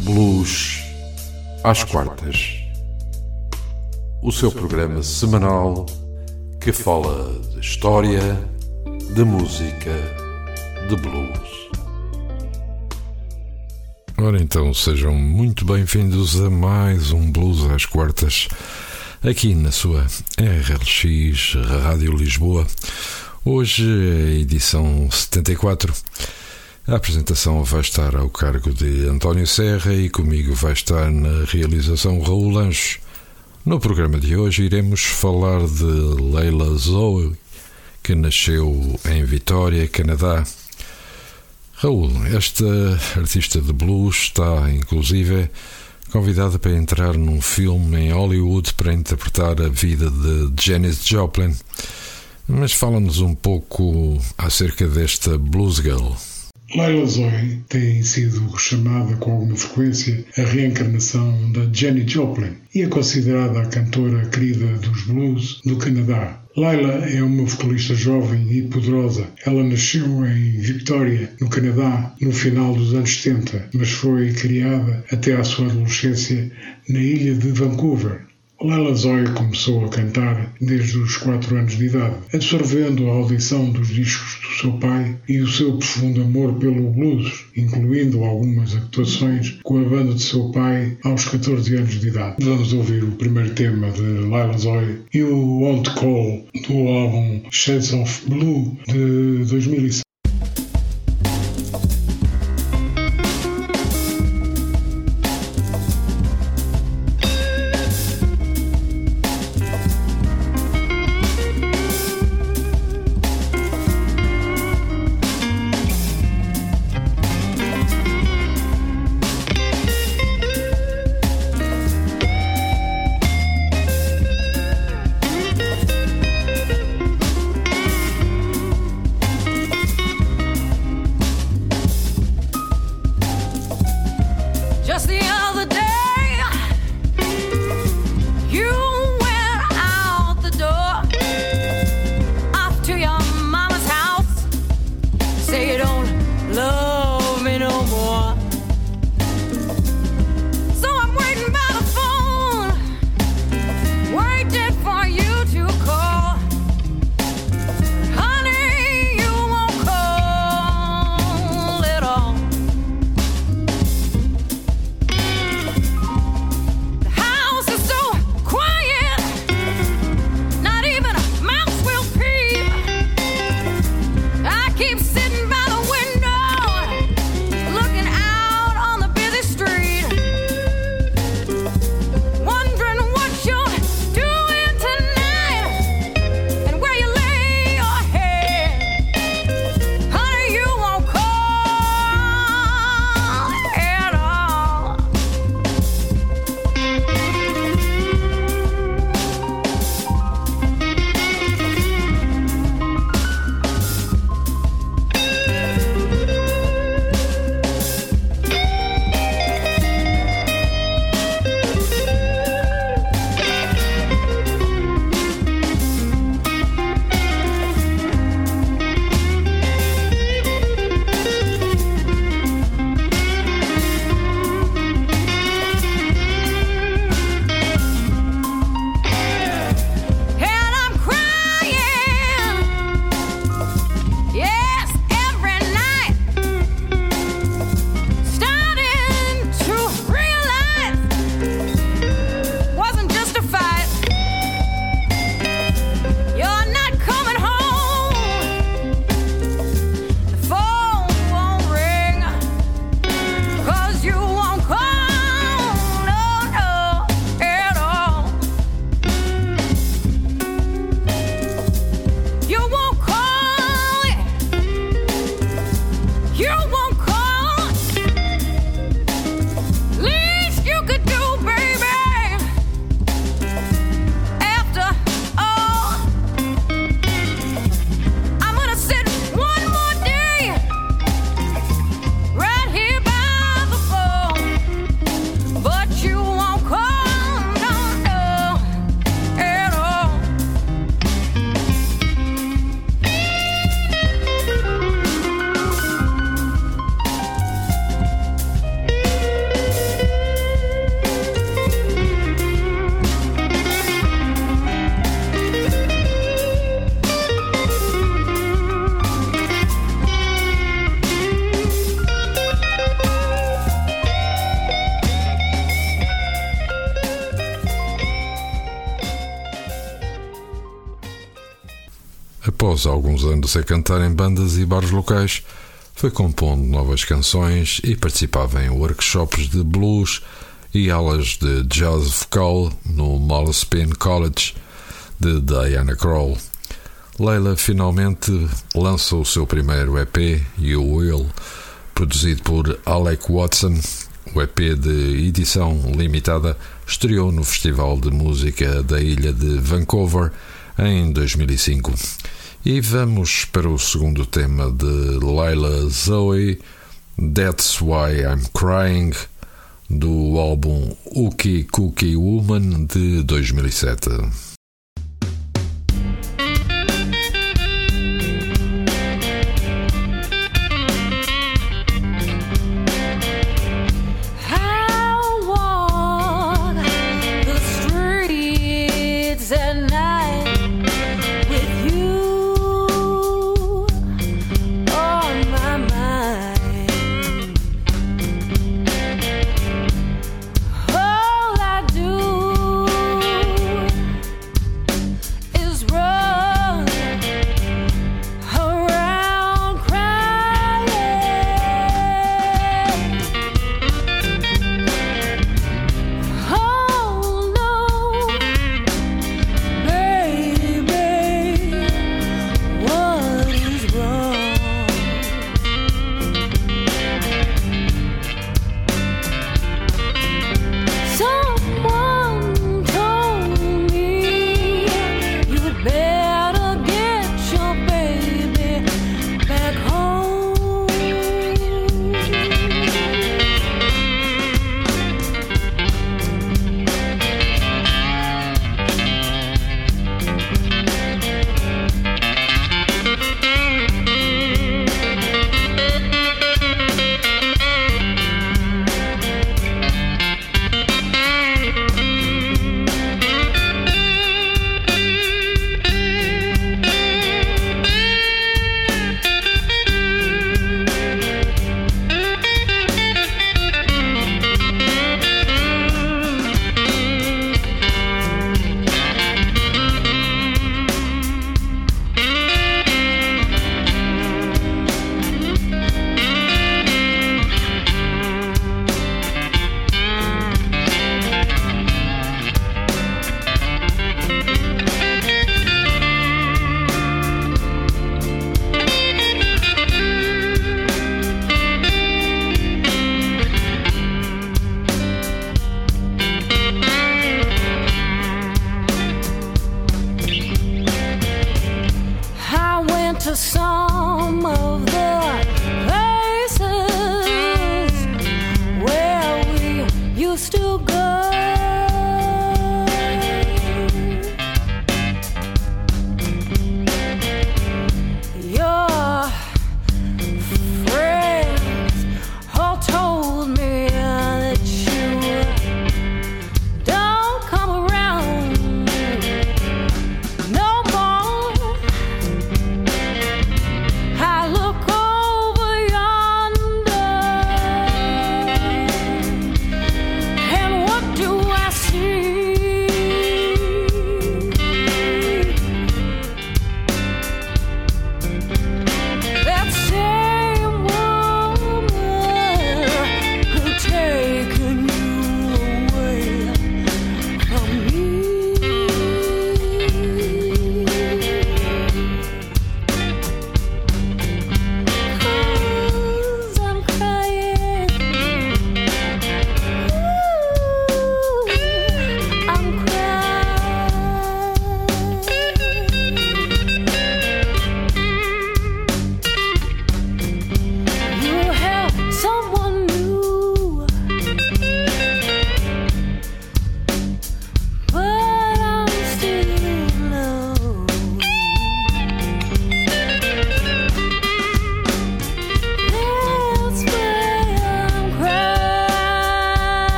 Blues 0.00 0.82
às 1.64 1.82
quartas. 1.84 2.60
O 4.22 4.30
seu 4.30 4.52
programa 4.52 5.02
semanal 5.02 5.86
que 6.60 6.72
fala 6.72 7.32
de 7.52 7.60
história, 7.60 8.20
de 9.14 9.24
música, 9.24 9.92
de 10.88 10.96
blues. 10.96 11.70
Ora 14.18 14.40
então, 14.40 14.72
sejam 14.74 15.14
muito 15.14 15.64
bem-vindos 15.64 16.40
a 16.40 16.50
mais 16.50 17.10
um 17.12 17.30
Blues 17.32 17.64
às 17.70 17.86
quartas, 17.86 18.48
aqui 19.22 19.54
na 19.54 19.72
sua 19.72 20.06
RLX 20.38 21.54
Rádio 21.82 22.12
Lisboa. 22.12 22.66
Hoje 23.44 23.84
edição 24.40 25.08
74. 25.10 25.94
A 26.88 26.94
apresentação 26.94 27.64
vai 27.64 27.80
estar 27.80 28.14
ao 28.14 28.30
cargo 28.30 28.72
de 28.72 29.08
António 29.08 29.44
Serra 29.44 29.92
e 29.92 30.08
comigo 30.08 30.54
vai 30.54 30.72
estar 30.72 31.10
na 31.10 31.44
realização 31.44 32.20
Raul 32.20 32.48
Lancho. 32.48 33.00
No 33.64 33.80
programa 33.80 34.20
de 34.20 34.36
hoje 34.36 34.62
iremos 34.62 35.02
falar 35.02 35.66
de 35.66 35.82
Leila 35.82 36.72
Zoe, 36.76 37.32
que 38.04 38.14
nasceu 38.14 39.00
em 39.04 39.24
Vitória, 39.24 39.88
Canadá. 39.88 40.44
Raul, 41.74 42.08
esta 42.26 42.64
artista 43.16 43.60
de 43.60 43.72
blues 43.72 44.18
está, 44.18 44.70
inclusive, 44.70 45.50
convidada 46.12 46.56
para 46.56 46.70
entrar 46.70 47.14
num 47.14 47.42
filme 47.42 47.96
em 47.96 48.12
Hollywood 48.12 48.74
para 48.74 48.94
interpretar 48.94 49.60
a 49.60 49.68
vida 49.68 50.08
de 50.08 50.52
Janis 50.64 51.04
Joplin. 51.04 51.52
Mas 52.46 52.70
fala-nos 52.70 53.18
um 53.18 53.34
pouco 53.34 54.22
acerca 54.38 54.86
desta 54.86 55.36
Blues 55.36 55.78
Girl. 55.78 56.12
Laila 56.76 57.06
Zoe 57.06 57.62
tem 57.70 58.02
sido 58.02 58.54
chamada 58.58 59.16
com 59.16 59.32
alguma 59.32 59.56
frequência 59.56 60.22
a 60.36 60.42
reencarnação 60.42 61.50
da 61.50 61.64
Jenny 61.72 62.06
Joplin 62.06 62.52
e 62.74 62.82
é 62.82 62.86
considerada 62.86 63.62
a 63.62 63.66
cantora 63.66 64.26
querida 64.26 64.66
dos 64.76 65.04
blues 65.04 65.62
do 65.64 65.78
Canadá. 65.78 66.38
Laila 66.54 67.06
é 67.08 67.22
uma 67.22 67.44
vocalista 67.46 67.94
jovem 67.94 68.52
e 68.52 68.60
poderosa. 68.68 69.26
Ela 69.46 69.64
nasceu 69.64 70.04
em 70.26 70.58
Victoria, 70.58 71.32
no 71.40 71.48
Canadá, 71.48 72.14
no 72.20 72.30
final 72.30 72.74
dos 72.74 72.92
anos 72.92 73.22
70, 73.22 73.70
mas 73.72 73.90
foi 73.92 74.34
criada 74.34 75.02
até 75.10 75.32
à 75.32 75.44
sua 75.44 75.68
adolescência 75.68 76.52
na 76.90 77.00
ilha 77.00 77.34
de 77.34 77.52
Vancouver, 77.52 78.20
Lala 78.60 78.94
Zoe 78.94 79.28
começou 79.34 79.84
a 79.84 79.88
cantar 79.88 80.54
desde 80.60 80.98
os 80.98 81.18
4 81.18 81.56
anos 81.56 81.76
de 81.76 81.86
idade, 81.86 82.16
absorvendo 82.32 83.06
a 83.06 83.12
audição 83.12 83.70
dos 83.70 83.88
discos 83.88 84.40
do 84.40 84.60
seu 84.60 84.72
pai 84.78 85.16
e 85.28 85.40
o 85.40 85.46
seu 85.46 85.76
profundo 85.76 86.22
amor 86.22 86.54
pelo 86.54 86.90
blues, 86.90 87.44
incluindo 87.54 88.24
algumas 88.24 88.74
actuações 88.74 89.58
com 89.62 89.78
a 89.78 89.84
banda 89.84 90.14
de 90.14 90.22
seu 90.22 90.50
pai 90.52 90.96
aos 91.04 91.26
14 91.26 91.76
anos 91.76 92.00
de 92.00 92.08
idade. 92.08 92.36
Vamos 92.42 92.72
ouvir 92.72 93.04
o 93.04 93.12
primeiro 93.12 93.50
tema 93.50 93.90
de 93.90 94.00
Lila 94.00 94.56
Zoe 94.56 95.04
o 95.22 95.60
Won't 95.60 95.90
Call 95.90 96.46
do 96.66 96.88
álbum 96.88 97.42
Shades 97.50 97.92
of 97.92 98.22
Blue 98.28 98.76
de 98.86 99.44
2007. 99.44 100.05
Após 322.76 322.84
alguns 322.84 323.24
anos 323.24 323.56
a 323.56 323.62
cantar 323.62 324.02
em 324.02 324.12
bandas 324.12 324.58
e 324.58 324.66
bares 324.66 324.90
locais, 324.90 325.42
foi 325.94 326.10
compondo 326.10 326.62
novas 326.62 327.04
canções 327.04 327.80
e 327.82 327.96
participava 327.96 328.62
em 328.62 328.68
workshops 328.68 329.48
de 329.48 329.64
blues 329.64 330.20
e 330.74 330.90
aulas 330.90 331.38
de 331.38 331.62
jazz 331.62 332.20
vocal 332.20 332.70
no 332.84 333.18
Malspin 333.18 333.88
College 333.98 334.54
de 335.18 335.40
Diana 335.40 335.96
Krall. 335.96 336.36
Leila 337.18 337.56
finalmente 337.56 338.30
lança 338.74 339.16
o 339.16 339.24
seu 339.24 339.46
primeiro 339.46 339.98
EP, 339.98 340.42
You 340.58 340.84
Will, 340.84 341.26
produzido 341.94 342.42
por 342.42 342.78
Alec 342.84 343.32
Watson. 343.32 343.80
O 344.34 344.42
EP 344.42 344.58
de 344.78 345.26
edição 345.26 345.80
limitada 345.96 346.58
estreou 346.86 347.32
no 347.32 347.42
Festival 347.42 347.98
de 347.98 348.10
Música 348.10 348.82
da 348.82 349.00
Ilha 349.00 349.32
de 349.32 349.56
Vancouver 349.60 350.30
em 350.78 351.10
2005. 351.10 351.94
E 352.68 352.80
vamos 352.80 353.44
para 353.44 353.68
o 353.68 353.78
segundo 353.78 354.26
tema 354.26 354.72
de 354.72 355.24
Laila 355.24 355.88
Zoe, 355.88 356.60
That's 357.16 357.80
Why 357.80 358.22
I'm 358.22 358.42
Crying, 358.52 359.12
do 359.88 360.36
álbum 360.36 360.96
Uki 361.14 361.62
Cookie 361.70 362.16
Woman 362.16 362.86
de 362.86 363.22
2007. 363.22 364.55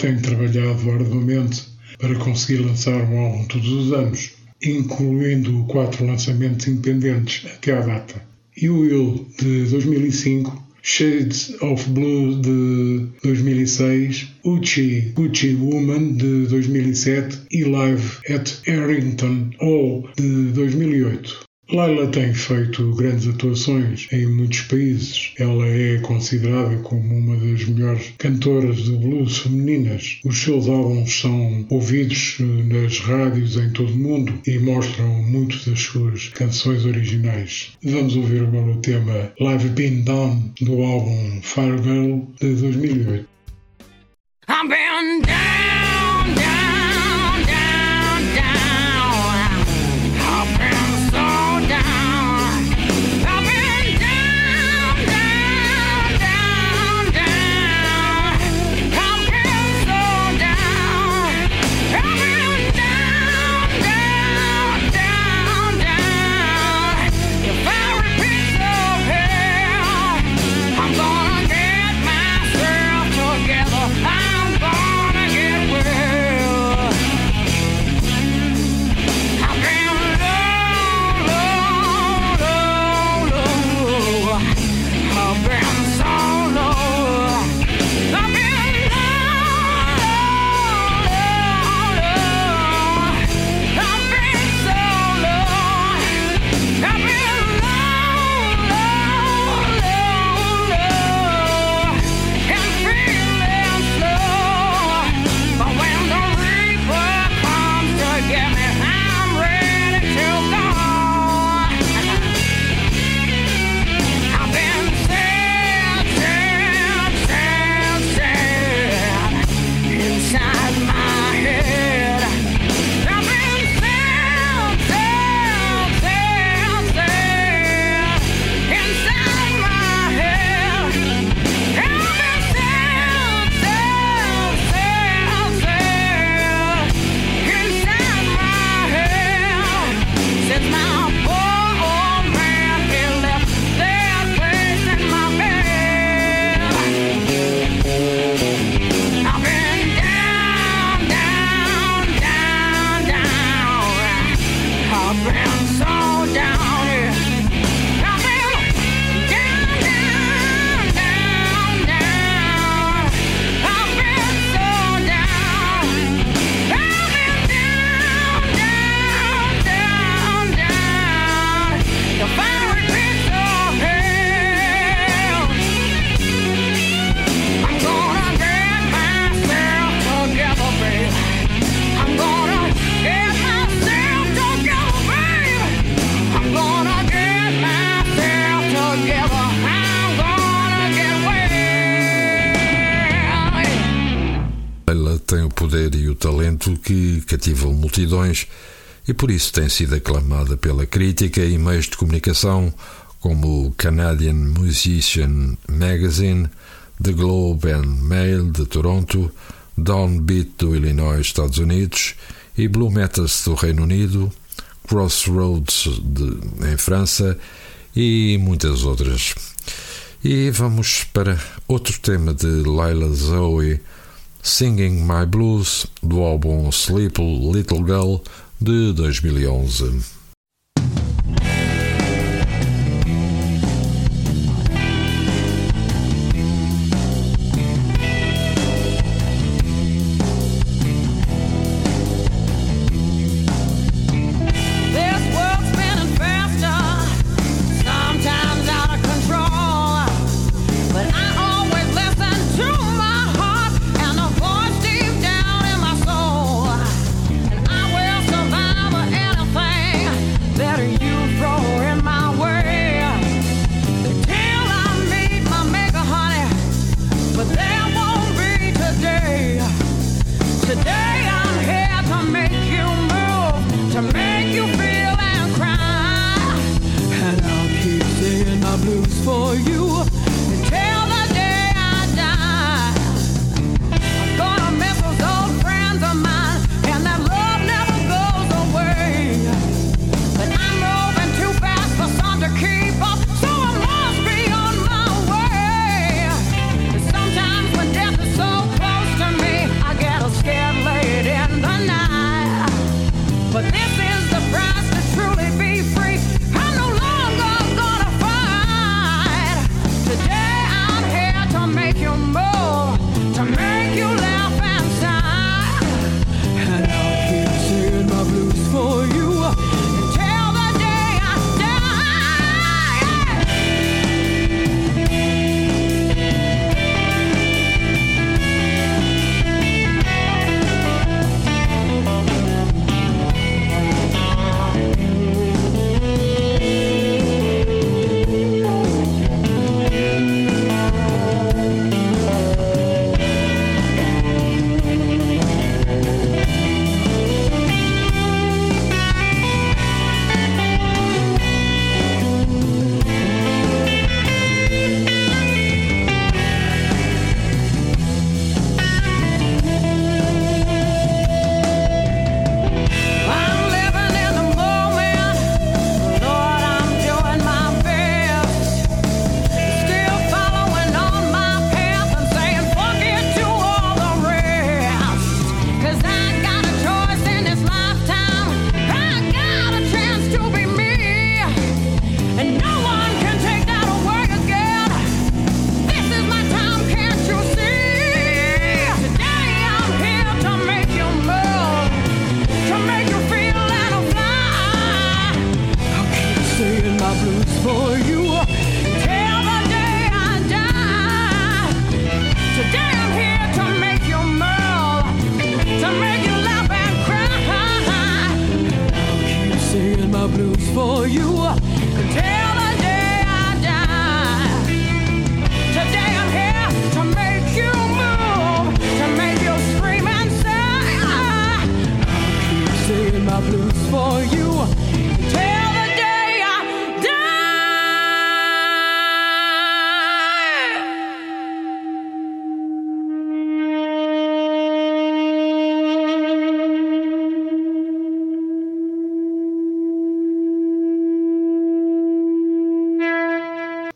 Tem 0.00 0.16
trabalhado 0.16 0.90
arduamente 0.90 1.62
para 1.98 2.14
conseguir 2.14 2.62
lançar 2.62 3.02
um 3.10 3.18
álbum 3.18 3.44
todos 3.44 3.68
os 3.68 3.92
anos, 3.92 4.32
incluindo 4.62 5.64
quatro 5.64 6.06
lançamentos 6.06 6.66
independentes 6.66 7.46
até 7.52 7.76
à 7.76 7.80
data. 7.82 8.22
You 8.56 8.80
Will, 8.80 9.28
de 9.38 9.66
2005, 9.66 10.70
Shades 10.82 11.54
of 11.60 11.86
Blue 11.90 12.40
de 12.40 13.08
2006, 13.22 14.28
Uchi 14.44 15.12
Gucci 15.14 15.54
Woman 15.54 16.14
de 16.14 16.46
2007 16.46 17.38
e 17.50 17.64
Live 17.64 18.20
at 18.30 18.50
Arrington 18.66 19.50
Hall 19.60 20.08
de 20.16 20.52
2008. 20.52 21.49
Laila 21.72 22.08
tem 22.08 22.34
feito 22.34 22.92
grandes 22.96 23.28
atuações 23.28 24.08
em 24.10 24.26
muitos 24.26 24.62
países. 24.62 25.32
Ela 25.38 25.66
é 25.68 25.98
considerada 25.98 26.76
como 26.78 27.16
uma 27.16 27.36
das 27.36 27.64
melhores 27.64 28.12
cantoras 28.18 28.76
de 28.76 28.92
blues 28.96 29.38
femininas. 29.38 30.18
Os 30.24 30.36
seus 30.36 30.68
álbuns 30.68 31.20
são 31.20 31.64
ouvidos 31.70 32.38
eh, 32.40 32.44
nas 32.44 32.98
rádios 32.98 33.56
em 33.56 33.70
todo 33.70 33.92
o 33.92 33.96
mundo 33.96 34.32
e 34.46 34.58
mostram 34.58 35.06
muitas 35.22 35.64
das 35.64 35.78
suas 35.78 36.28
canções 36.30 36.84
originais. 36.84 37.72
Vamos 37.84 38.16
ouvir 38.16 38.42
agora 38.42 38.72
o 38.72 38.80
tema 38.80 39.32
Live 39.38 39.68
Been 39.68 40.02
Done 40.02 40.52
do 40.60 40.82
álbum 40.82 41.40
Fire 41.42 41.80
Girl 41.82 42.20
de 42.40 42.54
2008. 42.54 43.28
I'm 44.48 44.68
down, 44.68 45.20
down. 45.22 46.79
Que 196.76 197.20
cativam 197.22 197.72
multidões 197.72 198.46
e 199.06 199.14
por 199.14 199.30
isso 199.30 199.52
tem 199.52 199.68
sido 199.68 199.94
aclamada 199.94 200.56
pela 200.56 200.86
crítica 200.86 201.44
e 201.44 201.58
meios 201.58 201.86
de 201.86 201.96
comunicação 201.96 202.72
como 203.18 203.66
o 203.66 203.72
Canadian 203.72 204.34
Musician 204.34 205.56
Magazine, 205.68 206.48
The 207.02 207.12
Globe 207.12 207.70
and 207.70 207.86
Mail 208.02 208.50
de 208.50 208.64
Toronto, 208.66 209.30
Downbeat 209.76 210.52
do 210.58 210.74
Illinois, 210.74 211.20
Estados 211.20 211.58
Unidos 211.58 212.14
e 212.56 212.68
Blue 212.68 212.90
Metals 212.90 213.44
do 213.44 213.54
Reino 213.54 213.82
Unido, 213.82 214.32
Crossroads 214.86 216.00
de, 216.02 216.72
em 216.72 216.76
França 216.76 217.38
e 217.94 218.38
muitas 218.40 218.84
outras. 218.84 219.34
E 220.22 220.50
vamos 220.50 221.04
para 221.04 221.38
outro 221.66 221.98
tema 222.00 222.34
de 222.34 222.46
Lila 222.46 223.10
Zoe 223.12 223.80
Singing 224.42 225.06
My 225.06 225.26
Blues 225.26 225.86
do 226.02 226.22
álbum 226.22 226.70
Sleep 226.72 227.18
Little 227.18 227.84
Girl 227.84 228.16
de 228.60 228.92
2011. 228.92 230.19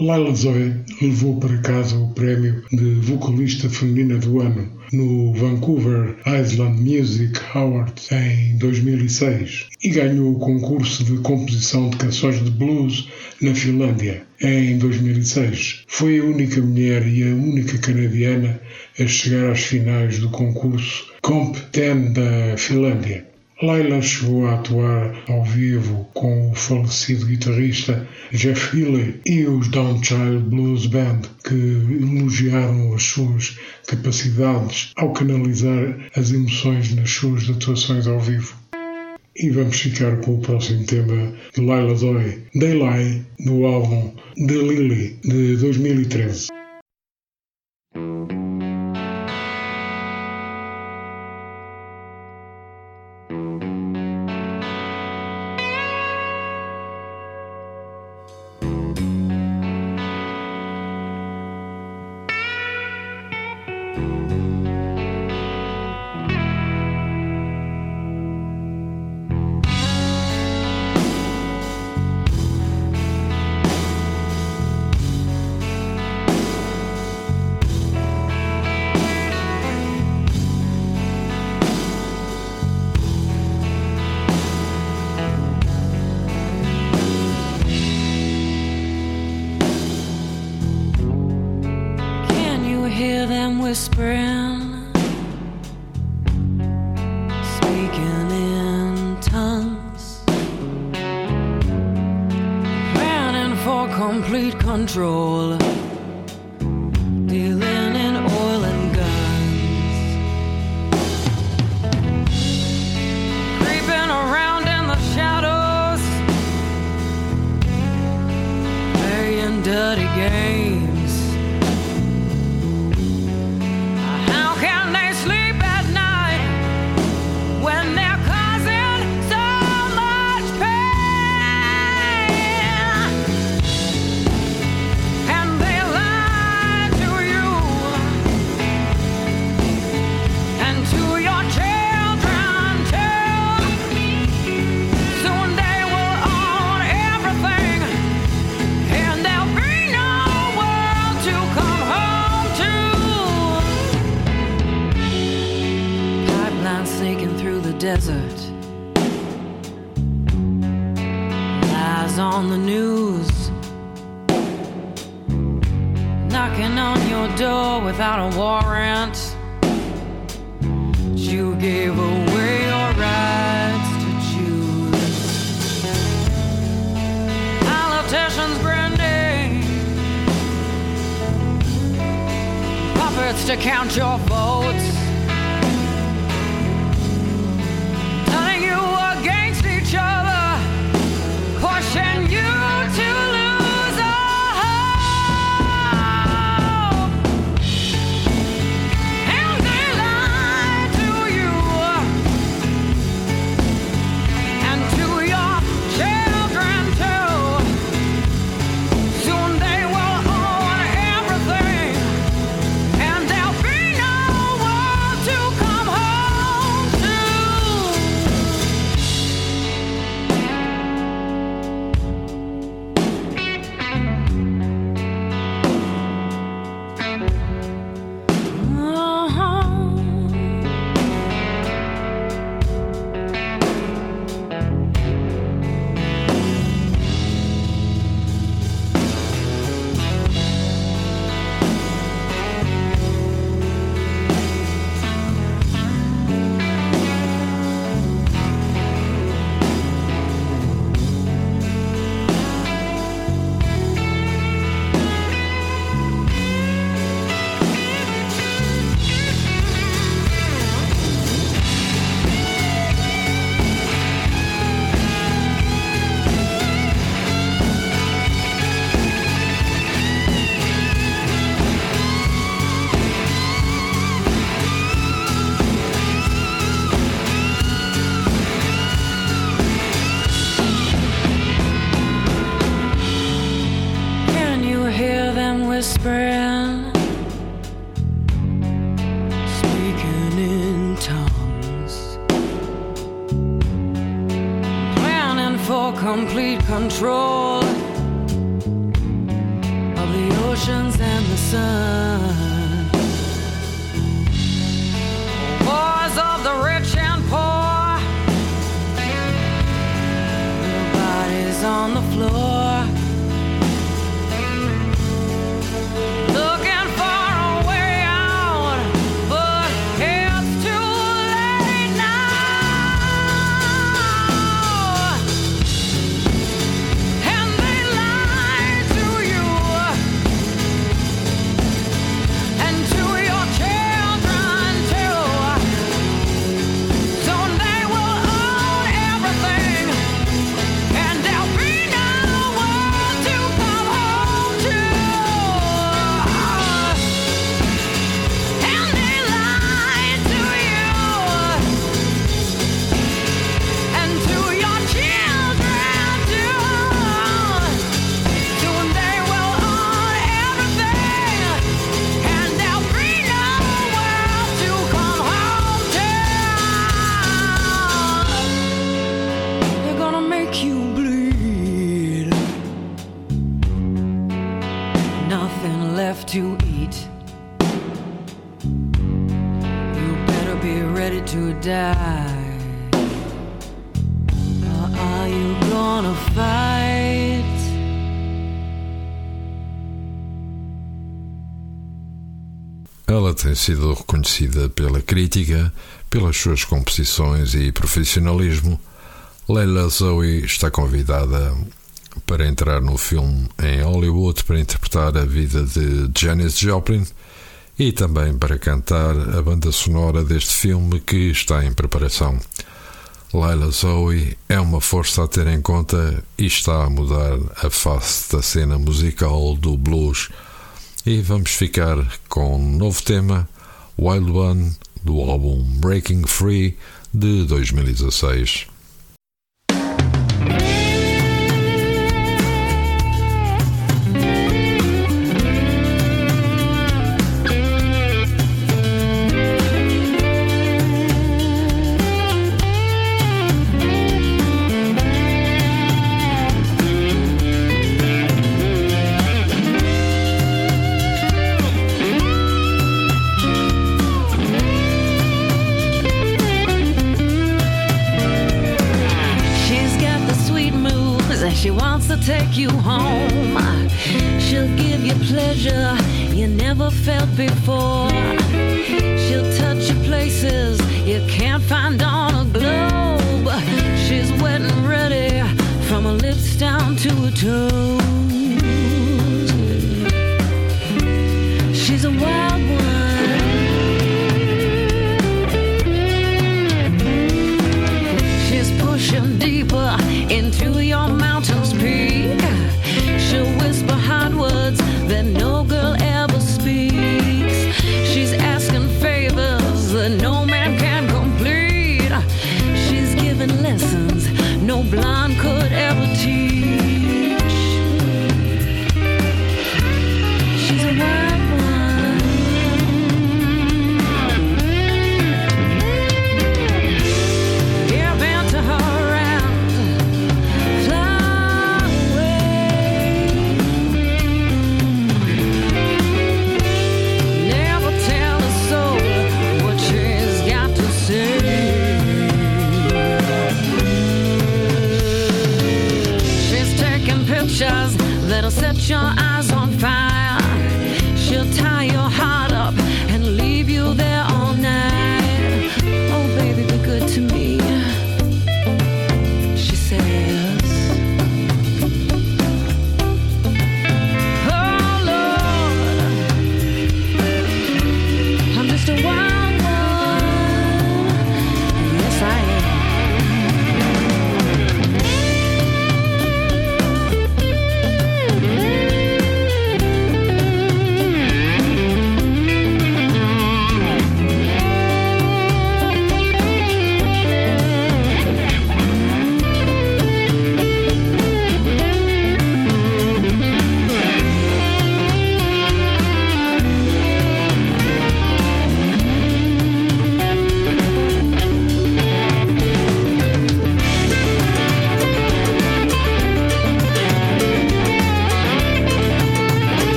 Laila 0.00 0.32
Zoe 0.32 0.74
levou 1.02 1.40
para 1.40 1.58
casa 1.58 1.96
o 1.96 2.10
prémio 2.10 2.62
de 2.70 2.84
vocalista 3.00 3.68
feminina 3.68 4.16
do 4.16 4.40
ano 4.40 4.70
no 4.92 5.32
Vancouver 5.34 6.14
Island 6.24 6.80
Music 6.80 7.36
Awards 7.52 8.08
em 8.12 8.56
2006 8.58 9.66
e 9.82 9.88
ganhou 9.88 10.30
o 10.32 10.38
concurso 10.38 11.02
de 11.02 11.18
composição 11.18 11.90
de 11.90 11.96
canções 11.96 12.44
de 12.44 12.50
blues 12.52 13.08
na 13.42 13.52
Finlândia 13.56 14.22
em 14.40 14.78
2006. 14.78 15.82
Foi 15.88 16.20
a 16.20 16.24
única 16.24 16.60
mulher 16.60 17.04
e 17.04 17.24
a 17.24 17.34
única 17.34 17.76
canadiana 17.78 18.60
a 19.00 19.06
chegar 19.06 19.50
às 19.50 19.64
finais 19.64 20.20
do 20.20 20.30
concurso 20.30 21.12
Comp 21.22 21.56
10 21.72 22.12
da 22.14 22.56
Finlândia. 22.56 23.26
Laila 23.60 24.00
chegou 24.00 24.46
a 24.46 24.54
atuar 24.54 25.24
ao 25.28 25.44
vivo 25.44 26.08
com 26.14 26.52
o 26.52 26.54
falecido 26.54 27.26
guitarrista 27.26 28.06
Jeff 28.30 28.78
Healey 28.78 29.20
e 29.26 29.46
os 29.46 29.66
Downchild 29.66 30.44
Blues 30.48 30.86
Band, 30.86 31.22
que 31.42 31.54
elogiaram 31.54 32.94
as 32.94 33.02
suas 33.02 33.58
capacidades 33.84 34.92
ao 34.94 35.12
canalizar 35.12 36.08
as 36.14 36.30
emoções 36.30 36.94
nas 36.94 37.10
suas 37.10 37.50
atuações 37.50 38.06
ao 38.06 38.20
vivo. 38.20 38.54
E 39.34 39.50
vamos 39.50 39.80
ficar 39.80 40.18
com 40.18 40.36
o 40.36 40.40
próximo 40.40 40.86
tema 40.86 41.34
de 41.52 41.60
Laila 41.60 41.96
Zoe, 41.96 42.38
Daylight, 42.54 43.26
do 43.44 43.66
álbum 43.66 44.12
The 44.36 44.54
Lily, 44.54 45.18
de 45.24 45.56
2013. 45.56 46.57
whispering. 93.68 94.47
knocking 166.58 166.78
on 166.78 167.08
your 167.08 167.28
door 167.36 167.80
without 167.80 168.18
a 168.18 168.36
warrant. 168.36 169.16
You 171.14 171.54
gave 171.56 171.96
away 171.96 172.66
your 172.66 172.92
rights 172.98 173.90
to 174.02 174.10
choose. 174.28 175.82
Politicians 177.60 178.58
grinning, 178.58 179.62
puppets 182.94 183.44
to 183.46 183.56
count 183.56 183.96
your 183.96 184.18
votes. 184.18 184.97
To 376.28 376.58
eat. 376.66 377.08
You 379.98 380.08
better 380.26 380.56
be 380.60 380.82
ready 380.82 381.22
to 381.22 381.54
die. 381.54 382.58
Or 384.62 384.98
are 384.98 385.28
you 385.28 385.56
gonna 385.70 386.14
fight? 386.34 387.44
Ela 393.06 393.32
tem 393.34 393.54
sido 393.54 393.94
reconhecida 393.94 394.68
pela 394.68 395.00
crítica, 395.00 395.72
pelas 396.10 396.36
suas 396.36 396.62
composições 396.62 397.54
e 397.54 397.72
profissionalismo. 397.72 398.78
Leila 399.48 399.88
Zoe 399.88 400.44
está 400.44 400.70
convidada 400.70 401.56
para 402.26 402.46
entrar 402.46 402.80
no 402.80 402.96
filme 402.96 403.48
em 403.62 403.82
Hollywood 403.82 404.44
para 404.44 404.60
interpretar 404.60 405.16
a 405.16 405.24
vida 405.24 405.64
de 405.64 406.10
Janis 406.18 406.58
Joplin 406.58 407.04
e 407.78 407.92
também 407.92 408.36
para 408.36 408.58
cantar 408.58 409.14
a 409.36 409.40
banda 409.42 409.70
sonora 409.70 410.24
deste 410.24 410.52
filme 410.52 411.00
que 411.00 411.30
está 411.30 411.64
em 411.64 411.72
preparação. 411.72 412.38
Laila 413.32 413.70
Zoe 413.70 414.36
é 414.48 414.58
uma 414.58 414.80
força 414.80 415.24
a 415.24 415.28
ter 415.28 415.46
em 415.48 415.60
conta 415.60 416.24
e 416.38 416.46
está 416.46 416.84
a 416.84 416.90
mudar 416.90 417.38
a 417.62 417.68
face 417.68 418.32
da 418.32 418.42
cena 418.42 418.78
musical 418.78 419.54
do 419.54 419.76
blues. 419.76 420.30
E 421.04 421.20
vamos 421.20 421.50
ficar 421.50 421.96
com 422.28 422.56
um 422.56 422.76
novo 422.76 423.02
tema, 423.02 423.48
Wild 423.98 424.30
One, 424.30 424.72
do 425.02 425.20
álbum 425.20 425.62
Breaking 425.78 426.26
Free 426.26 426.76
de 427.12 427.44
2016. 427.44 428.77
Down 477.40 477.77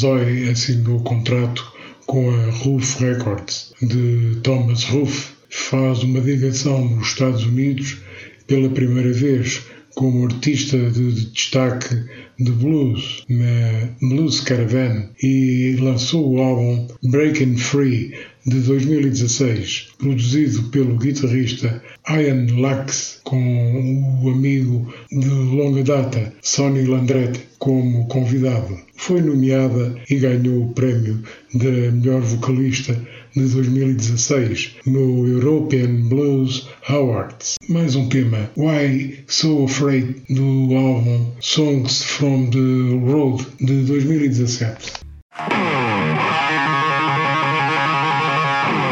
temos 0.00 0.48
assinou 0.50 1.00
contrato 1.00 1.72
com 2.06 2.30
a 2.30 2.50
Roof 2.50 3.00
Records 3.00 3.72
de 3.82 4.38
Thomas 4.42 4.84
Roof. 4.84 5.32
Faz 5.50 6.02
uma 6.02 6.20
digressão 6.20 6.88
nos 6.88 7.08
Estados 7.08 7.44
Unidos 7.44 7.98
pela 8.46 8.68
primeira 8.68 9.12
vez 9.12 9.62
como 9.94 10.26
artista 10.26 10.78
de 10.90 11.30
destaque 11.32 12.04
de 12.38 12.52
blues 12.52 13.24
na 13.28 13.88
Blues 14.00 14.40
Caravan 14.40 15.10
e 15.22 15.76
lançou 15.80 16.34
o 16.34 16.40
álbum 16.40 16.86
Breaking 17.02 17.56
Free 17.56 18.14
de 18.48 18.60
2016, 18.60 19.88
produzido 19.98 20.62
pelo 20.70 20.96
guitarrista 20.96 21.82
Ian 22.08 22.46
Lax 22.58 23.20
com 23.24 24.22
o 24.22 24.30
amigo 24.30 24.92
de 25.10 25.28
longa 25.28 25.82
data 25.82 26.32
Sonny 26.42 26.84
Landret 26.84 27.38
como 27.58 28.06
convidado. 28.08 28.78
Foi 28.96 29.20
nomeada 29.20 29.94
e 30.08 30.16
ganhou 30.16 30.64
o 30.64 30.72
prémio 30.72 31.22
de 31.54 31.90
melhor 31.90 32.22
vocalista 32.22 32.98
de 33.36 33.42
2016 33.42 34.76
no 34.86 35.28
European 35.28 36.08
Blues 36.08 36.68
Awards. 36.88 37.56
Mais 37.68 37.94
um 37.94 38.08
tema, 38.08 38.50
Why 38.56 39.24
So 39.26 39.64
Afraid, 39.64 40.22
do 40.30 40.74
álbum 40.74 41.32
Songs 41.40 42.02
from 42.02 42.50
the 42.50 42.58
Road 43.10 43.46
de 43.60 43.84
2017. 43.84 45.07
Oh, 45.40 45.46
my 45.50 45.54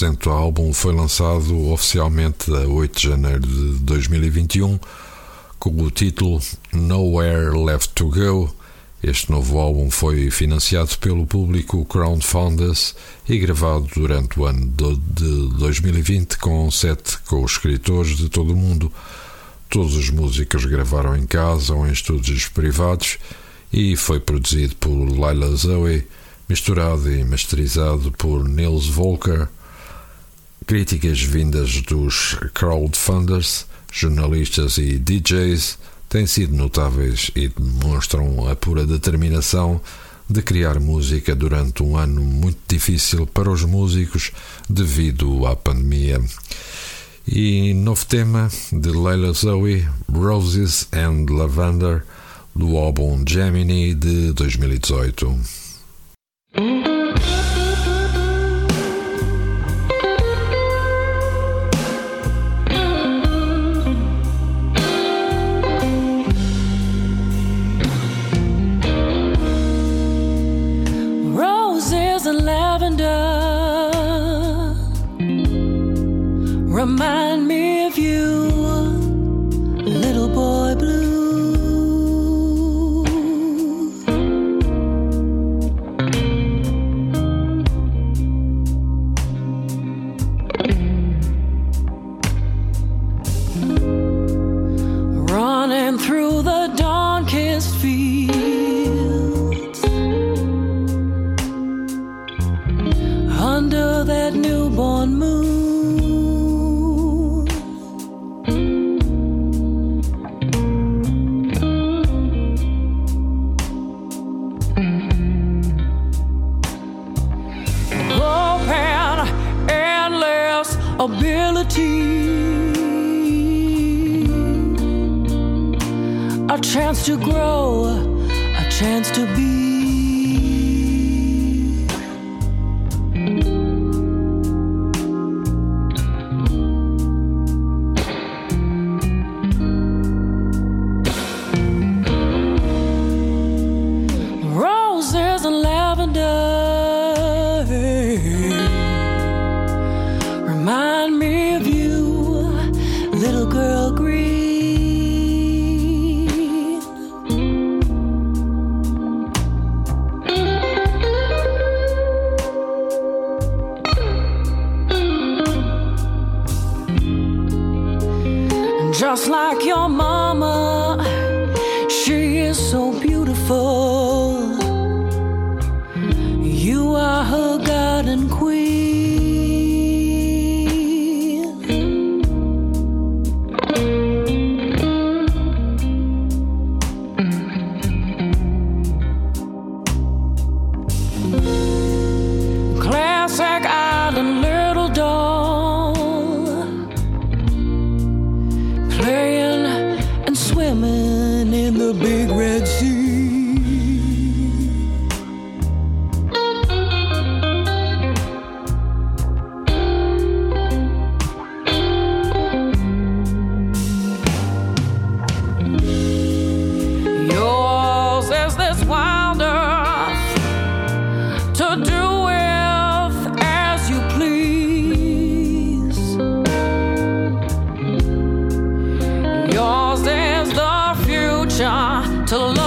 100%. 0.02 0.26
Álbum 0.26 0.72
foi 0.72 0.92
lançado 0.92 1.70
oficialmente 1.70 2.50
a 2.50 2.66
8 2.66 3.00
de 3.00 3.08
janeiro 3.08 3.40
de 3.40 3.78
2021 3.80 4.78
com 5.60 5.70
o 5.80 5.90
título 5.92 6.40
Nowhere 6.72 7.56
Left 7.56 7.90
to 7.94 8.08
Go. 8.08 8.52
Este 9.00 9.30
novo 9.30 9.58
álbum 9.58 9.90
foi 9.90 10.28
financiado 10.30 10.96
pelo 10.98 11.24
público 11.24 11.84
Crowdfunders 11.84 12.96
e 13.28 13.38
gravado 13.38 13.88
durante 13.94 14.40
o 14.40 14.44
ano 14.44 14.72
de 14.76 15.58
2020 15.58 16.38
com 16.38 16.68
sete 16.70 17.18
co-escritores 17.28 18.16
de 18.16 18.28
todo 18.28 18.54
o 18.54 18.56
mundo. 18.56 18.92
Todos 19.68 19.94
os 19.94 20.10
músicos 20.10 20.64
gravaram 20.64 21.16
em 21.16 21.26
casa 21.26 21.74
ou 21.74 21.86
em 21.86 21.92
estúdios 21.92 22.48
privados 22.48 23.18
e 23.72 23.96
foi 23.96 24.18
produzido 24.18 24.74
por 24.76 24.90
Lila 24.90 25.54
Zoe, 25.56 26.06
misturado 26.48 27.10
e 27.10 27.24
masterizado 27.24 28.10
por 28.12 28.48
Nils 28.48 28.86
Volker 28.86 29.48
Críticas 30.66 31.20
vindas 31.20 31.82
dos 31.82 32.36
crowdfunders, 32.54 33.66
jornalistas 33.92 34.78
e 34.78 34.98
DJs 34.98 35.78
têm 36.08 36.26
sido 36.26 36.54
notáveis 36.54 37.30
e 37.34 37.48
demonstram 37.48 38.48
a 38.48 38.54
pura 38.54 38.86
determinação 38.86 39.80
de 40.28 40.40
criar 40.42 40.78
música 40.78 41.34
durante 41.34 41.82
um 41.82 41.96
ano 41.96 42.20
muito 42.20 42.58
difícil 42.68 43.26
para 43.26 43.50
os 43.50 43.64
músicos 43.64 44.30
devido 44.68 45.46
à 45.46 45.56
pandemia. 45.56 46.20
E 47.26 47.72
novo 47.74 48.04
tema 48.06 48.48
de 48.72 48.90
Leila 48.90 49.32
Zoe, 49.32 49.86
Roses 50.12 50.88
and 50.92 51.26
Lavender, 51.30 52.04
do 52.54 52.76
álbum 52.76 53.24
Gemini 53.26 53.94
de 53.94 54.32
2018. 54.32 55.38
Remind 76.82 77.21
chance 126.60 127.06
to 127.06 127.16
grow, 127.16 127.86
a 128.58 128.70
chance 128.70 129.10
to 129.12 129.24
be. 129.34 129.61
To 232.32 232.61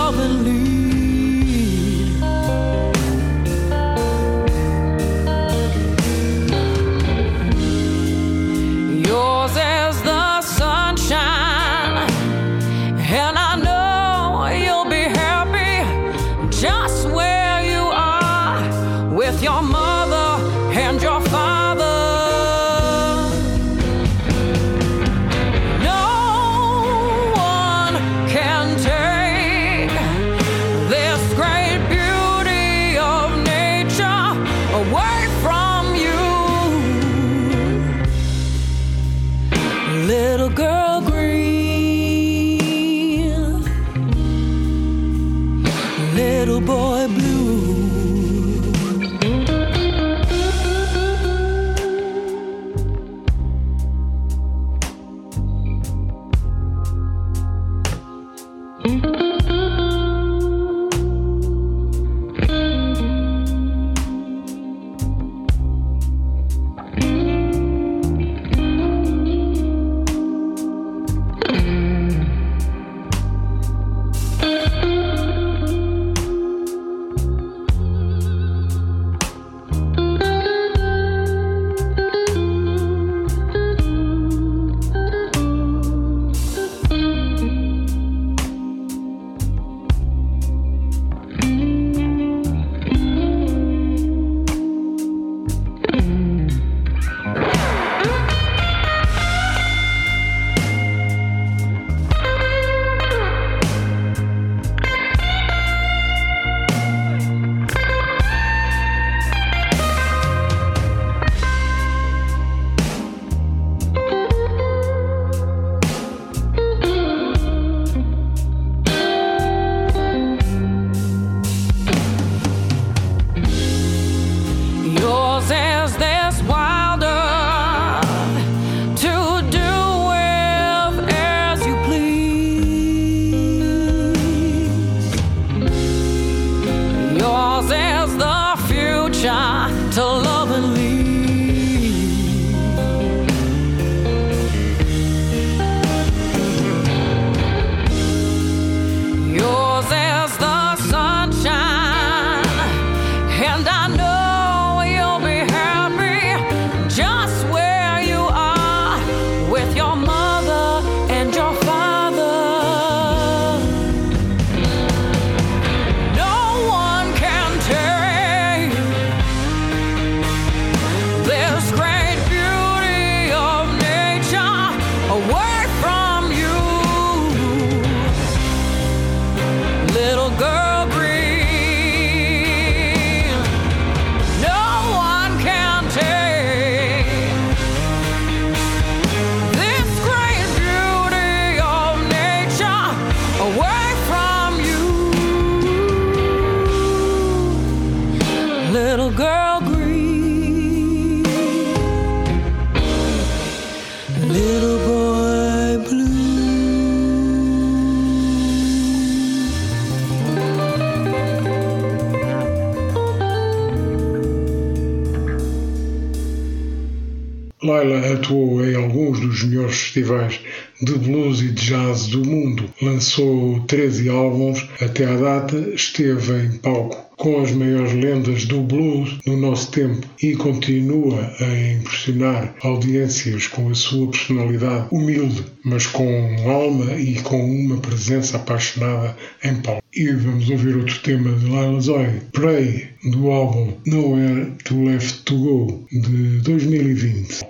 Laila 217.66 218.14
atuou 218.14 218.64
em 218.64 218.76
alguns 218.76 219.20
dos 219.20 219.44
melhores 219.44 219.76
festivais 219.76 220.40
de 220.82 220.94
blues 220.94 221.42
e 221.42 221.50
de 221.50 221.66
jazz 221.66 222.08
do 222.08 222.24
mundo. 222.24 222.70
Lançou 222.82 223.60
13 223.62 224.10
álbuns, 224.10 224.68
até 224.82 225.06
à 225.06 225.16
data 225.16 225.58
esteve 225.74 226.34
em 226.34 226.58
palco 226.58 227.06
com 227.18 227.42
as 227.42 227.52
maiores 227.52 227.94
lendas 227.94 228.46
do 228.46 228.62
blues 228.62 229.18
no 229.26 229.38
nosso 229.38 229.72
tempo 229.72 230.06
e 230.22 230.36
continua 230.36 231.34
a 231.40 231.72
impressionar 231.72 232.56
audiências 232.62 233.48
com 233.48 233.70
a 233.70 233.74
sua 233.74 234.12
personalidade 234.12 234.88
humilde, 234.92 235.46
mas 235.64 235.88
com 235.88 236.36
alma 236.50 236.94
e 236.96 237.22
com 237.22 237.40
uma 237.40 237.78
presença 237.78 238.38
apaixonada 238.38 239.16
em 239.44 239.56
palco. 239.56 239.85
E 239.98 240.12
vamos 240.12 240.50
ouvir 240.50 240.76
outro 240.76 241.00
tema 241.04 241.32
de 241.32 241.46
Lila 241.46 241.80
Zoe, 241.80 242.20
Pray, 242.34 242.90
do 243.14 243.32
álbum 243.32 243.78
Nowhere 243.88 244.52
to 244.66 244.84
Left 244.84 245.24
to 245.24 245.38
Go, 245.38 245.88
de 245.90 246.42
2020. 246.42 247.46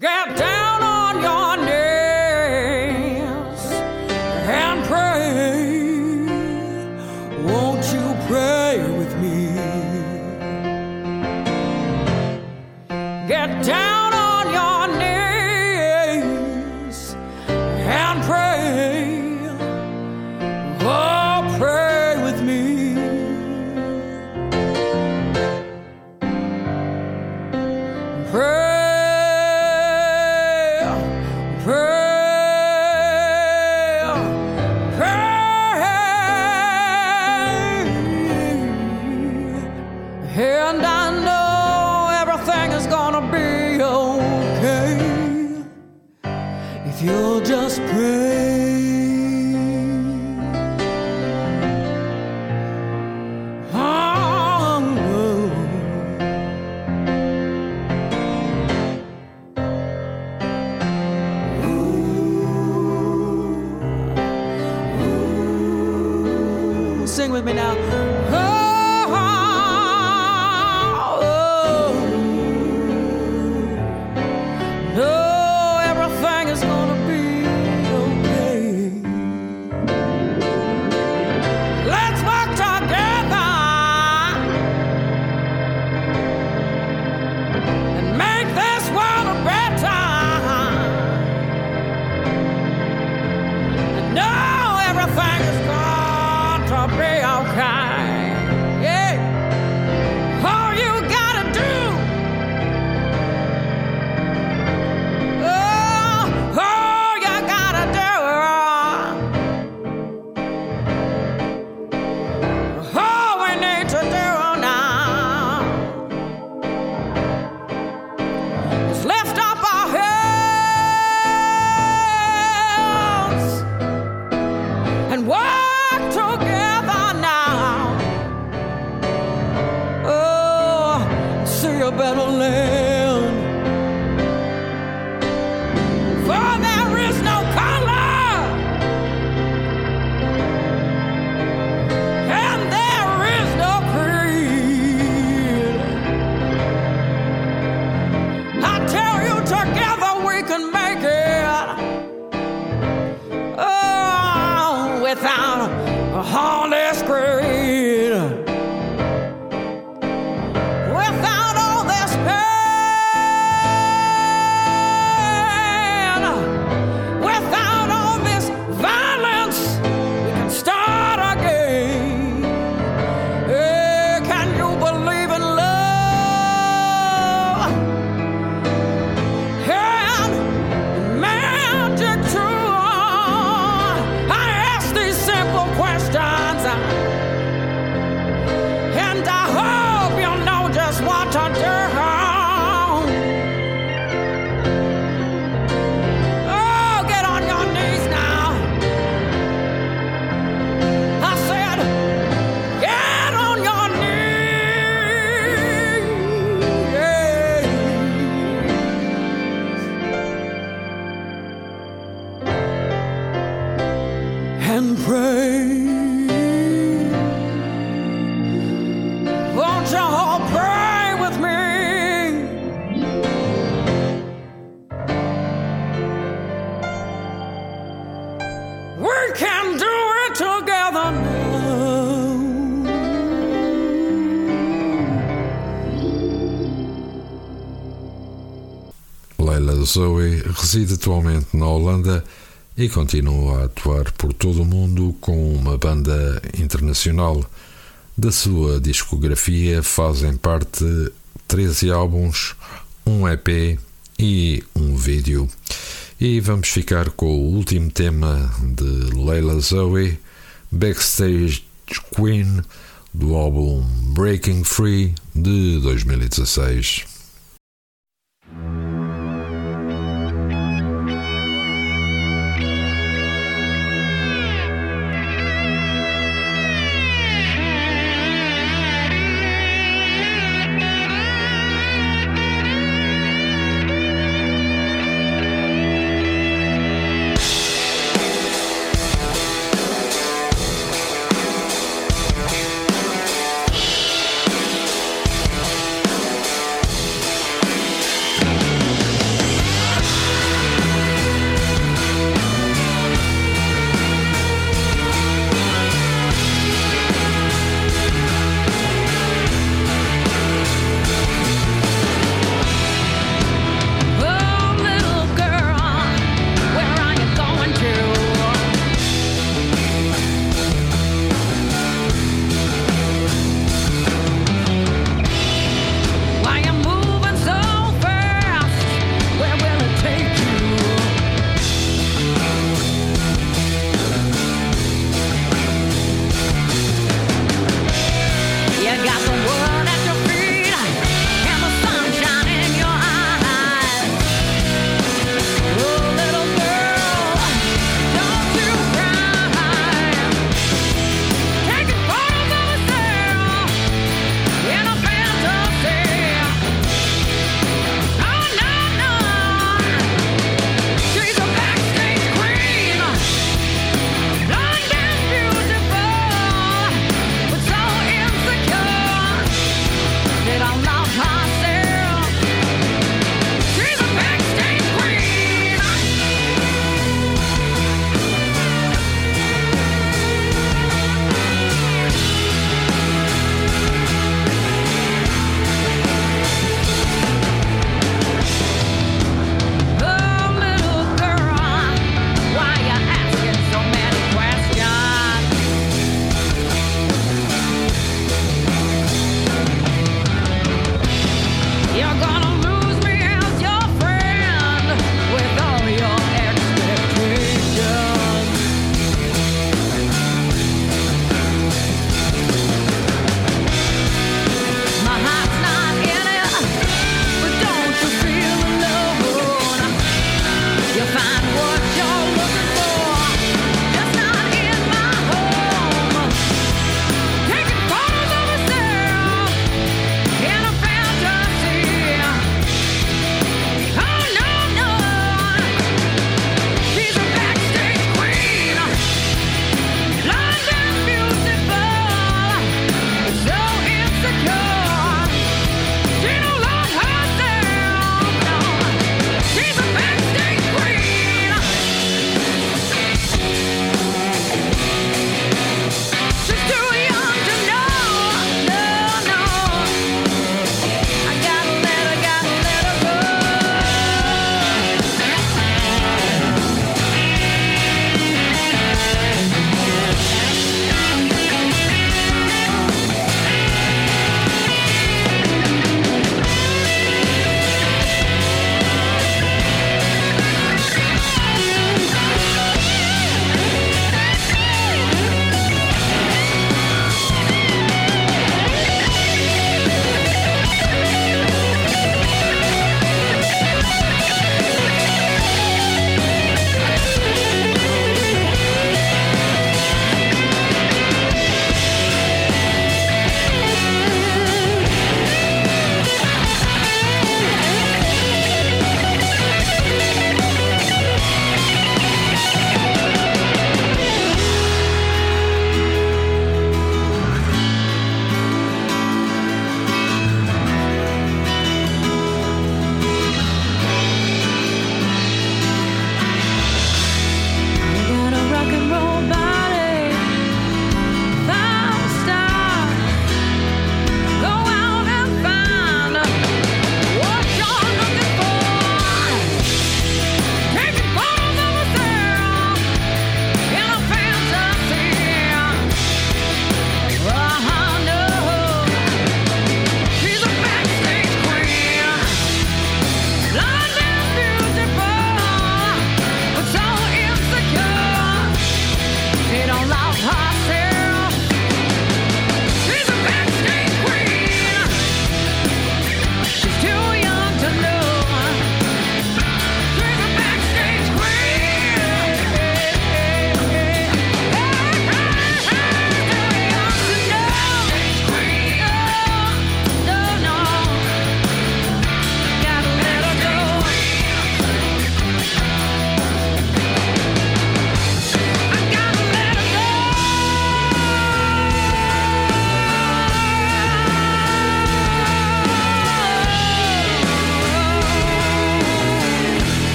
Get 0.00 0.36
down 0.38 0.82
on 0.82 1.22
your 1.22 1.58
knees. 1.58 1.82
Zoe 67.54 68.11
reside 240.54 240.94
atualmente 240.94 241.48
na 241.54 241.66
Holanda 241.66 242.24
e 242.76 242.88
continua 242.88 243.60
a 243.60 243.64
atuar 243.64 244.10
por 244.12 244.32
todo 244.32 244.62
o 244.62 244.64
mundo 244.64 245.14
com 245.20 245.54
uma 245.54 245.76
banda 245.76 246.40
internacional. 246.58 247.44
Da 248.16 248.30
sua 248.30 248.80
discografia 248.80 249.82
fazem 249.82 250.36
parte 250.36 250.84
13 251.48 251.90
álbuns, 251.90 252.54
um 253.06 253.28
EP 253.28 253.78
e 254.18 254.62
um 254.74 254.96
vídeo. 254.96 255.48
E 256.20 256.40
vamos 256.40 256.68
ficar 256.68 257.10
com 257.10 257.26
o 257.26 257.54
último 257.54 257.90
tema 257.90 258.52
de 258.76 259.14
Leila 259.16 259.58
Zoe, 259.60 260.18
Backstage 260.70 261.64
Queen, 262.14 262.62
do 263.12 263.34
álbum 263.34 263.84
Breaking 264.14 264.64
Free 264.64 265.14
de 265.34 265.80
2016. 265.80 267.11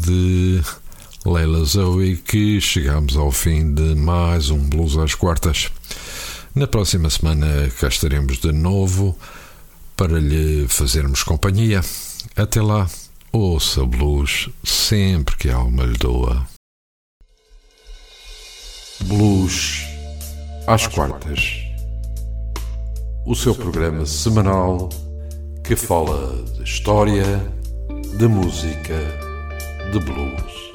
De 0.00 0.62
Leila 1.26 1.62
Zoe 1.64 2.16
que 2.16 2.60
chegamos 2.60 3.16
ao 3.16 3.30
fim 3.30 3.74
de 3.74 3.94
mais 3.94 4.48
um 4.48 4.58
Blues 4.58 4.96
às 4.96 5.14
Quartas. 5.14 5.68
Na 6.54 6.66
próxima 6.66 7.10
semana 7.10 7.70
cá 7.78 7.88
estaremos 7.88 8.38
de 8.38 8.50
novo 8.50 9.16
para 9.96 10.18
lhe 10.18 10.66
fazermos 10.68 11.22
companhia. 11.22 11.82
Até 12.34 12.62
lá, 12.62 12.88
ouça 13.30 13.84
blues 13.84 14.48
sempre 14.64 15.36
que 15.36 15.50
a 15.50 15.56
alma 15.56 15.84
lhe 15.84 15.98
doa. 15.98 16.46
Blues 19.02 19.84
às 20.66 20.86
quartas. 20.86 21.58
O 23.26 23.34
seu 23.34 23.54
programa 23.54 24.06
semanal 24.06 24.88
que 25.62 25.76
fala 25.76 26.42
de 26.56 26.64
história, 26.64 27.24
de 28.16 28.26
música, 28.26 29.29
de 29.90 29.98
blues. 29.98 30.69